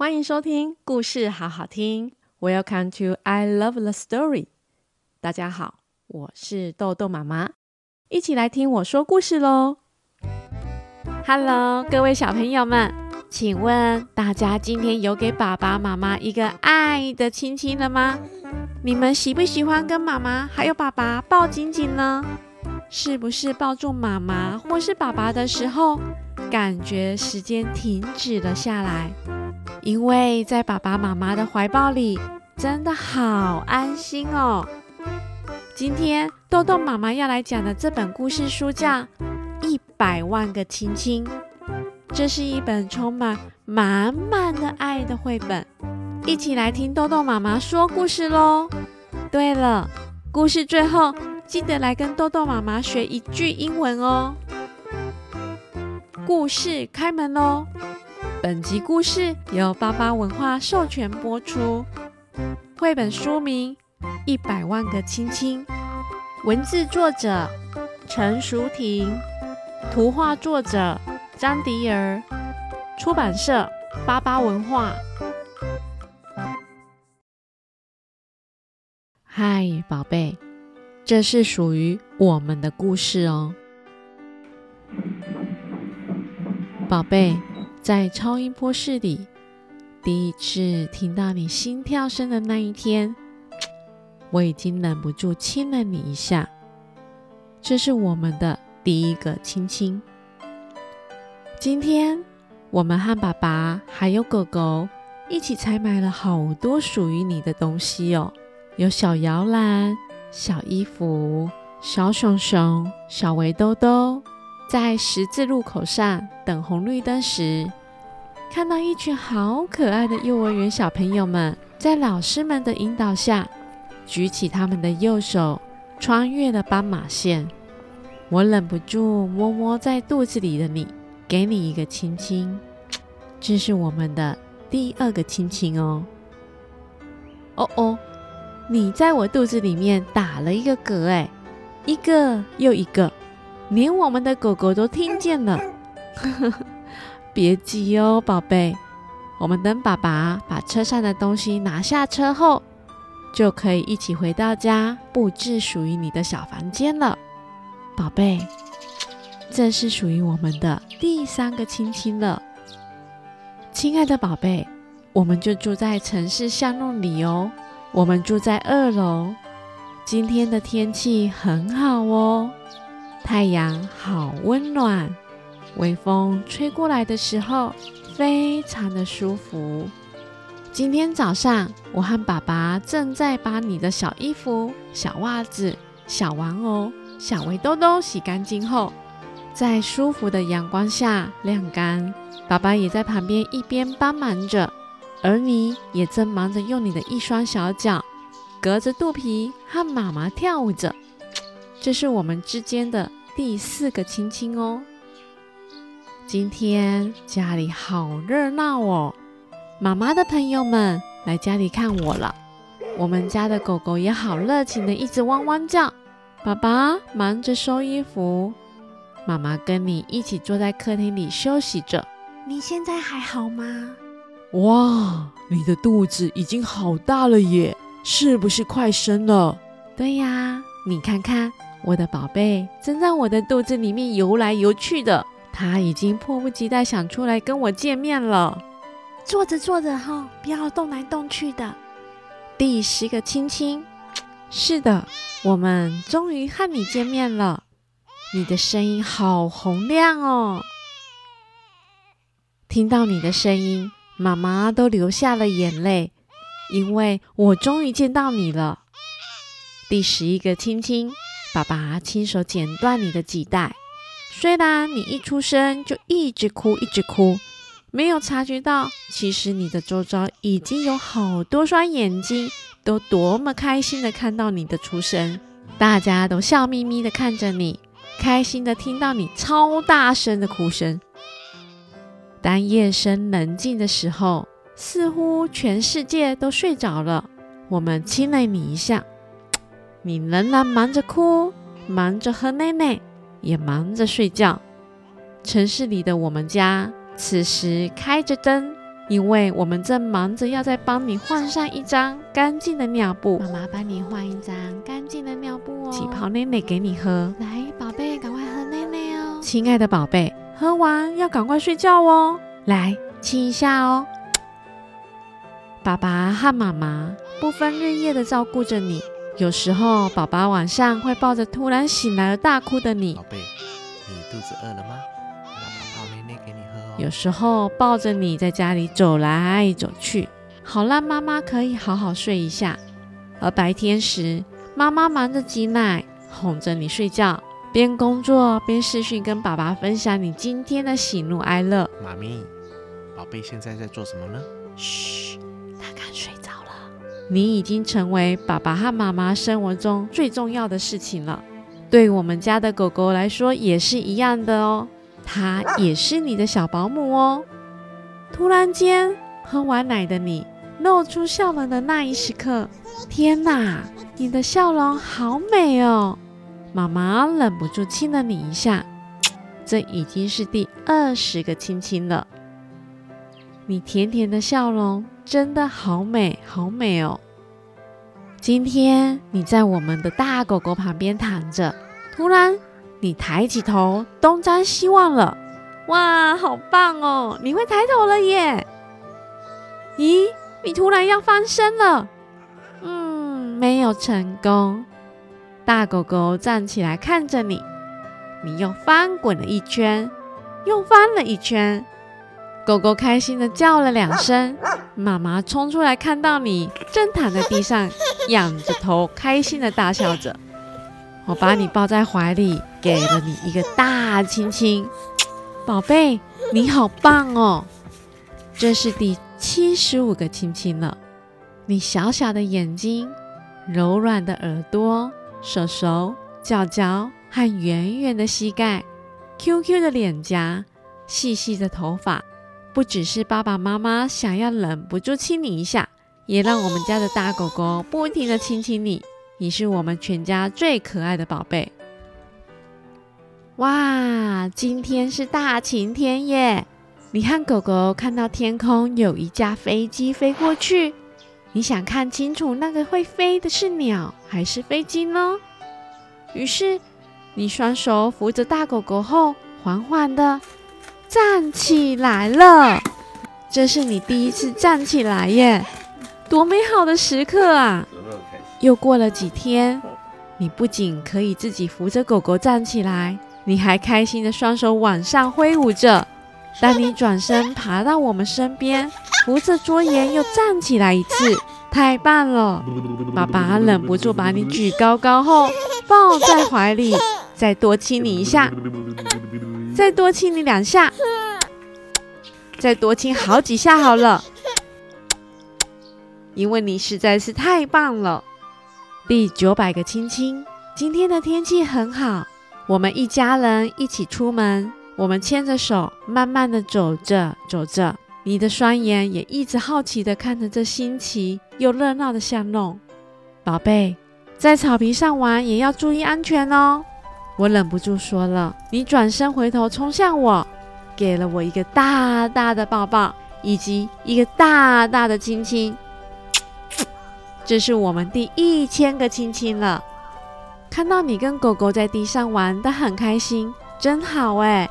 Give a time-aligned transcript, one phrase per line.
[0.00, 2.12] 欢迎收听故事好好听。
[2.40, 4.46] Welcome to I Love the Story。
[5.20, 7.50] 大家好，我是豆豆妈妈，
[8.08, 9.76] 一起来听我说故事喽。
[11.26, 12.90] Hello，各位小朋友们，
[13.28, 18.18] 请问大家今天有给爸爸妈妈一个爱的亲亲了吗？
[18.82, 22.24] 你们喜不喜欢跟妈妈还有爸爸抱紧紧呢？
[22.88, 26.00] 是不是抱住妈妈或是爸爸的时候，
[26.50, 29.12] 感觉时间停止了下来？
[29.82, 32.18] 因为在爸爸妈妈的怀抱里，
[32.56, 34.66] 真的好安心哦。
[35.74, 38.88] 今天豆豆妈妈要来讲的这本故事书叫
[39.62, 41.24] 《一百万个亲亲》，
[42.12, 45.66] 这是一本充满满满的爱的绘本。
[46.26, 48.68] 一起来听豆豆妈妈说故事喽。
[49.32, 49.88] 对了，
[50.30, 51.14] 故事最后
[51.46, 54.34] 记得来跟豆豆妈妈学一句英文哦。
[56.26, 57.66] 故事开门喽！
[58.42, 61.84] 本集故事由巴巴文化授权播出。
[62.78, 63.76] 绘本书名
[64.24, 65.64] 《一百万个亲亲》，
[66.46, 67.46] 文字作者
[68.06, 69.14] 陈淑婷，
[69.92, 70.98] 图画作者
[71.36, 72.22] 张迪儿，
[72.98, 73.68] 出版社
[74.06, 74.94] 巴巴文化。
[79.22, 80.38] 嗨，宝贝，
[81.04, 83.54] 这是属于我们的故事哦，
[86.88, 87.36] 宝贝。
[87.82, 89.26] 在超音波室里，
[90.02, 93.16] 第一次听到你心跳声的那一天，
[94.30, 96.46] 我已经忍不住亲了你一下。
[97.62, 100.00] 这是我们的第一个亲亲。
[101.58, 102.22] 今天，
[102.70, 104.86] 我们和爸爸还有狗狗
[105.30, 108.30] 一起采买了好多属于你的东西哦，
[108.76, 109.96] 有小摇篮、
[110.30, 111.48] 小衣服、
[111.80, 114.22] 小熊熊、小围兜兜。
[114.70, 117.68] 在十字路口上等红绿灯时，
[118.52, 123.48] 看到一群好可爱的幼儿园小朋友们，在老师们的引导下，
[124.06, 125.60] 举起他们的右手，
[125.98, 127.48] 穿越了斑马线。
[128.28, 130.86] 我忍不住摸摸在肚子里的你，
[131.26, 132.56] 给你一个亲亲。
[133.40, 134.38] 这是我们的
[134.70, 136.04] 第二个亲亲哦。
[137.56, 137.98] 哦哦，
[138.68, 141.28] 你在我肚子里面打了一个嗝，哎，
[141.86, 143.10] 一个又一个。
[143.70, 145.58] 连我们的狗狗都听见了，
[147.32, 148.76] 别急哦，宝贝。
[149.38, 152.62] 我们等爸爸把车上的东西拿下车后，
[153.34, 157.16] 就可以一起回到家布置属于你的小房间了，
[157.96, 158.38] 宝贝。
[159.50, 162.40] 这是属于我们的第三个亲亲了，
[163.72, 164.68] 亲爱的宝贝。
[165.12, 167.50] 我们就住在城市巷弄里哦，
[167.90, 169.34] 我们住在二楼。
[170.04, 172.50] 今天的天气很好哦。
[173.22, 175.14] 太阳好温暖，
[175.76, 177.72] 微风吹过来的时候，
[178.14, 179.88] 非常的舒服。
[180.72, 185.76] 今天早上，我和爸爸正在把你的小衣服、小袜子、
[186.06, 188.92] 小玩偶、小围兜兜洗干净后，
[189.54, 192.12] 在舒服的阳光下晾干。
[192.48, 194.72] 爸爸也在旁边一边帮忙着，
[195.22, 198.04] 而你也正忙着用你的一双小脚，
[198.60, 200.94] 隔着肚皮和妈妈跳舞着。
[201.82, 204.82] 这是我们之间的第四个亲亲哦。
[206.26, 209.14] 今天家里好热闹哦，
[209.80, 212.34] 妈妈的朋友们来家里看我了。
[212.98, 215.90] 我们家的狗狗也好热情的，一直汪汪叫。
[216.44, 218.52] 爸爸忙着收衣服，
[219.26, 222.06] 妈妈跟你一起坐在客厅里休息着。
[222.46, 223.90] 你现在还好吗？
[224.52, 227.74] 哇，你的肚子已经好大了耶，
[228.04, 229.58] 是不是快生了？
[229.96, 231.50] 对呀，你看看。
[231.82, 238.62] 我的宝贝正在我的肚子里面游来游去的，他已经迫不及待想出来跟我见面了。
[239.24, 241.74] 坐着坐着哈，不要动来动去的。
[242.58, 243.84] 第十个亲亲，
[244.50, 245.06] 是的，
[245.42, 247.62] 我们终于和你见面了。
[248.34, 250.62] 你的声音好洪亮哦，
[252.68, 256.12] 听到你的声音，妈妈都流下了眼泪，
[256.74, 258.80] 因为我终于见到你了。
[259.88, 261.10] 第十一个亲亲。
[261.52, 263.74] 爸爸亲手剪断你的脐带，
[264.32, 267.40] 虽然你一出生就一直哭一直哭，
[267.90, 272.48] 没有察觉到，其实你的周遭已经有好多双眼睛，
[272.84, 275.40] 都多么开心的看到你的出生，
[275.76, 277.80] 大家都笑眯眯的看着你，
[278.20, 281.00] 开心的听到你超大声的哭声。
[282.40, 284.46] 当夜深人静的时候，
[284.76, 287.28] 似乎全世界都睡着了，
[287.68, 289.04] 我们亲了你一下。
[290.02, 291.52] 你仍然忙着哭，
[291.86, 292.98] 忙着喝奶奶，
[293.42, 294.58] 也忙着睡觉。
[295.42, 298.74] 城市里的我们家，此时开着灯，
[299.10, 303.38] 因为我们正忙着要再帮你换上一张干净的尿布。
[303.40, 305.92] 妈妈帮你换一张干净的尿布哦。
[305.92, 307.30] 起泡奶奶给你喝。
[307.38, 309.38] 来，宝贝，赶快喝奶奶哦。
[309.42, 312.40] 亲爱的宝贝，喝完要赶快睡觉哦。
[312.64, 314.06] 来，亲一下哦。
[315.82, 319.00] 爸爸和妈妈不分日夜的照顾着你。
[319.40, 323.14] 有时候，爸爸晚上会抱着突然醒来而大哭的你。
[323.14, 324.98] 宝贝，你肚子饿了吗？
[325.46, 326.94] 爸爸泡奶奶给你喝哦。
[326.98, 330.28] 有时候抱着你在家里走来走去，
[330.62, 332.78] 好让妈妈可以好好睡一下。
[333.40, 334.44] 而白天时，
[334.74, 337.42] 妈妈忙着挤奶，哄着你睡觉，
[337.72, 341.88] 边工作边视讯跟爸爸分享你今天的喜怒哀乐。
[342.04, 342.44] 妈咪，
[343.16, 344.38] 宝贝现在在做什么呢？
[344.76, 345.38] 嘘，
[345.80, 346.59] 他刚睡着了。
[347.30, 351.42] 你已经成为爸爸和妈妈生活中最重要的事情了。
[351.88, 354.88] 对我们家的狗狗来说也是一样的哦。
[355.24, 357.44] 它也是你的小保姆哦。
[358.32, 360.44] 突然间，喝完奶的你
[360.80, 362.68] 露出笑容的那一时刻，
[363.08, 363.82] 天哪，
[364.16, 366.18] 你的笑容好美哦！
[366.72, 368.84] 妈妈忍不住亲了你一下，
[369.64, 372.26] 这已经是第二十个亲亲了。
[373.66, 377.20] 你甜甜的笑容真的好美，好美哦！
[378.40, 381.72] 今天你在我们的大狗狗旁边躺着，
[382.16, 382.58] 突然。
[382.98, 385.38] 你抬起头，东张西望了，
[385.86, 387.38] 哇，好棒哦！
[387.44, 388.66] 你会抬头了耶！
[389.96, 390.26] 咦，
[390.64, 392.08] 你突然要翻身了，
[392.82, 394.84] 嗯，没有成功。
[395.64, 397.62] 大狗狗站起来看着你，
[398.44, 400.10] 你又翻滚了一圈，
[400.66, 401.86] 又翻了一圈。
[402.70, 404.56] 狗狗开心的叫了两声，
[404.94, 407.90] 妈妈冲出来看到你正躺在地上，
[408.28, 410.36] 仰着头，开心的大笑着。
[411.26, 414.88] 我把你抱在怀里，给了你一个大亲亲，
[415.66, 416.20] 宝贝，
[416.52, 417.64] 你好棒哦！
[418.54, 420.96] 这是第七十五个亲亲了。
[421.66, 423.10] 你小小的眼睛、
[423.66, 425.10] 柔软的耳朵、
[425.42, 428.84] 手手、脚脚和圆圆的膝盖、
[429.38, 430.64] QQ 的脸颊、
[431.08, 432.22] 细细的头发，
[432.72, 435.88] 不只是爸爸妈妈想要忍不住亲你一下，
[436.26, 439.02] 也让我们家的大狗狗不停地亲亲你。
[439.38, 441.72] 你是我们全家最可爱的宝贝。
[443.56, 446.66] 哇，今天是大晴天耶！
[447.10, 450.94] 你和狗狗看到天空有一架飞机飞过去，
[451.52, 455.36] 你想看清楚那个会飞的是鸟还是飞机呢？
[456.34, 456.80] 于是
[457.34, 459.34] 你双手扶着大狗狗后，
[459.64, 460.40] 缓缓地
[461.10, 462.80] 站起来了。
[463.50, 465.66] 这是你第一次站起来耶，
[466.28, 467.84] 多美好的时刻啊！
[468.60, 469.82] 又过了几天，
[470.36, 476.06] 你不仅可以自己扶着狗狗站起来，你还开心的双手往上挥舞着。
[476.60, 478.88] 当你转身爬到我们身边，
[479.26, 481.36] 扶着桌沿又站起来一次，
[481.72, 482.64] 太棒了！
[483.12, 485.50] 爸爸忍不住把你举高高后
[485.88, 486.94] 抱在怀里，
[487.34, 488.52] 再多亲你一下，
[489.80, 490.92] 再多亲你两下，
[492.58, 494.22] 再多亲好几下好了，
[496.34, 498.22] 因为你实在是太棒了。
[499.08, 500.44] 第九百个亲亲，
[500.76, 502.26] 今天的天气很好，
[502.66, 512.78] 我们一家人一起出门，我们牵着手，慢慢的走着走着，你的双眼也一直好奇的看着这新奇又热闹的巷弄。
[513.42, 513.96] 宝贝，
[514.36, 516.84] 在草皮上玩也要注意安全哦。
[517.40, 520.46] 我忍不住说了，你转身回头冲向我，
[520.94, 525.74] 给了我一个大大的抱抱，以及一个大大的亲亲。
[527.46, 529.82] 这是我们第一千个亲亲了。
[530.68, 534.68] 看到你跟狗狗在地上玩得很开心，真好哎！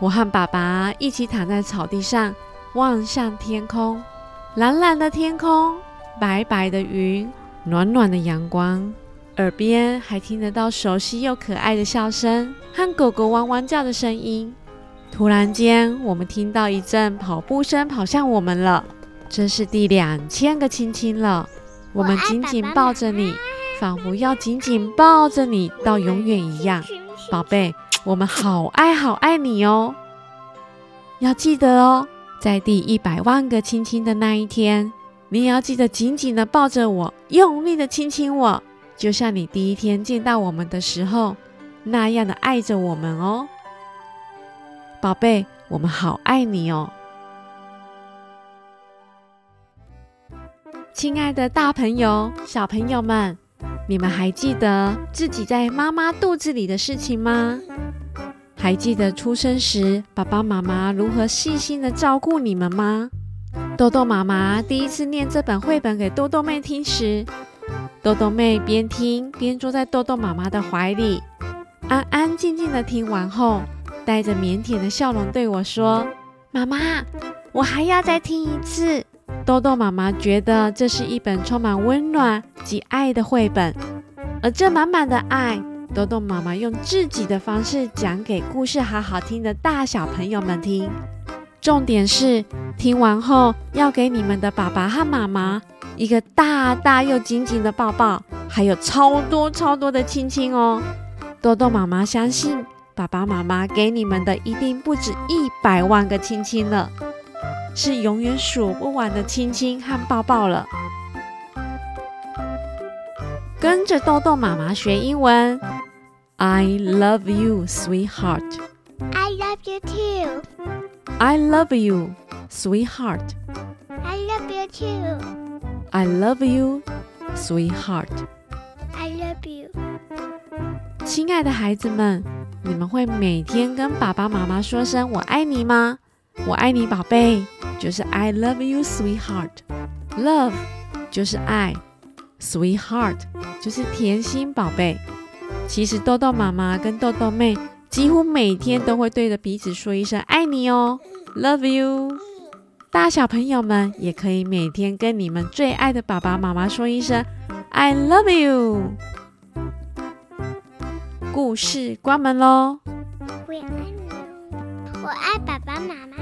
[0.00, 2.34] 我和爸爸一起躺在草地上，
[2.74, 4.02] 望向天空，
[4.56, 5.76] 蓝蓝的天空，
[6.20, 7.30] 白白的云，
[7.62, 8.92] 暖暖的阳光，
[9.38, 14.52] 耳边还听得到熟悉又可爱的笑声和狗狗汪汪叫的声音。
[15.12, 18.84] 突然间，我们听到一阵跑步声跑向我们了。
[19.28, 21.48] 这是第两千个亲亲了。
[21.92, 23.32] 我们紧紧抱着你，
[23.78, 26.82] 仿佛要紧紧抱着你到永远一样，
[27.30, 29.94] 宝贝，我们好爱好爱你哦！
[31.20, 32.06] 要记得哦，
[32.40, 34.92] 在第一百万个亲亲的那一天，
[35.28, 38.62] 你也要记得紧紧的抱着我，用力的亲亲我，
[38.98, 41.36] 就像你第一天见到我们的时候
[41.84, 43.46] 那样的爱着我们哦，
[45.00, 46.90] 宝贝，我们好爱你哦！
[50.92, 53.38] 亲爱的大朋友、小朋友们，
[53.88, 57.60] 你们还记得自己在妈妈肚子里的事情吗？
[58.56, 63.08] 还记得出生时爸爸妈妈如何细心的照顾你们吗？
[63.76, 67.24] 豆豆妈妈第一次念这本绘本给豆豆妹听时，
[68.08, 71.22] 豆豆妹边听边坐在豆豆妈妈的怀里，
[71.90, 73.60] 安安静静的听完后，
[74.06, 76.06] 带着腼腆的笑容对我说
[76.50, 76.78] ：“妈妈，
[77.52, 79.04] 我还要再听一次。”
[79.44, 83.74] 豆豆妈妈觉得这是一本充满温暖及爱的绘本，
[84.42, 85.62] 而这满满的爱，
[85.94, 90.88] 豆豆妈妈用自己的方式讲给故事好好听的大小朋友们听。
[91.60, 92.44] 重点是，
[92.76, 95.60] 听完后要给你们的爸爸和妈妈
[95.96, 100.80] 一个大大又紧紧的抱抱，还有超多超多的亲亲哦。
[101.40, 106.90] 豆豆妈妈相信，爸爸妈妈给你们的一定不止一百万个亲亲了。
[107.74, 110.66] 是永远数不完的亲亲和抱抱了。
[113.60, 115.60] 跟着豆豆妈妈学英文
[116.36, 118.67] ，I love you, sweetheart.
[121.20, 122.14] I love you,
[122.48, 123.34] sweetheart.
[123.88, 125.60] I love you too.
[125.90, 126.82] I love you,
[127.34, 128.08] sweetheart.
[128.94, 129.68] I love you.
[131.04, 132.22] 亲爱的孩子们，
[132.62, 135.98] 你们会每天跟爸爸妈妈说声“我爱你”吗？
[136.46, 137.44] 我爱你，宝贝。
[137.80, 139.50] 就是 I love you, sweetheart.
[140.16, 140.52] Love
[141.10, 141.74] 就是爱
[142.40, 143.18] ，sweetheart
[143.60, 144.96] 就是甜心宝贝。
[145.66, 147.56] 其实豆豆妈妈跟豆豆妹
[147.90, 151.00] 几乎每天都会对着彼此说一声爱你哦
[151.34, 152.16] ，love you。
[152.90, 157.24] 大小朋友们也可以每天跟你们最爱的爸爸妈妈说一声
[157.70, 158.92] I love you。
[161.32, 162.80] 故事关门喽。
[163.46, 163.94] 我爱你，
[165.02, 166.16] 我爱爸爸妈妈。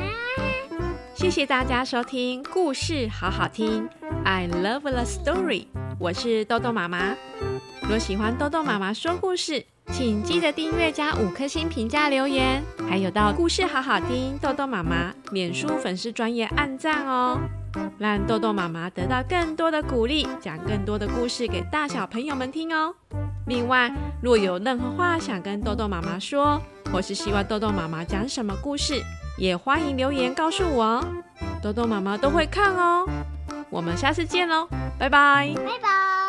[1.15, 3.89] 谢谢大家收听故事好好听
[4.25, 5.67] ，I love the story。
[5.99, 7.17] 我是豆豆妈妈。
[7.89, 17.39] 若喜欢豆豆妈妈说故事，请记得订阅加五颗星评价留言，还有到故事好好听豆豆妈妈脸书粉丝专业按赞哦，
[17.99, 22.95] 让豆豆妈妈得到更多的鼓励，讲更多的故事给大小朋友们听哦。
[23.47, 23.91] 另外，
[24.21, 26.61] 若有任何话想跟豆豆妈妈说，
[26.93, 29.01] 或是希望豆豆妈妈讲什么故事，
[29.39, 31.05] 也欢迎留言告诉我哦，
[31.63, 33.09] 豆豆妈妈都会看哦。
[33.71, 35.55] 我们下次见喽，拜拜。
[35.57, 36.26] 拜拜。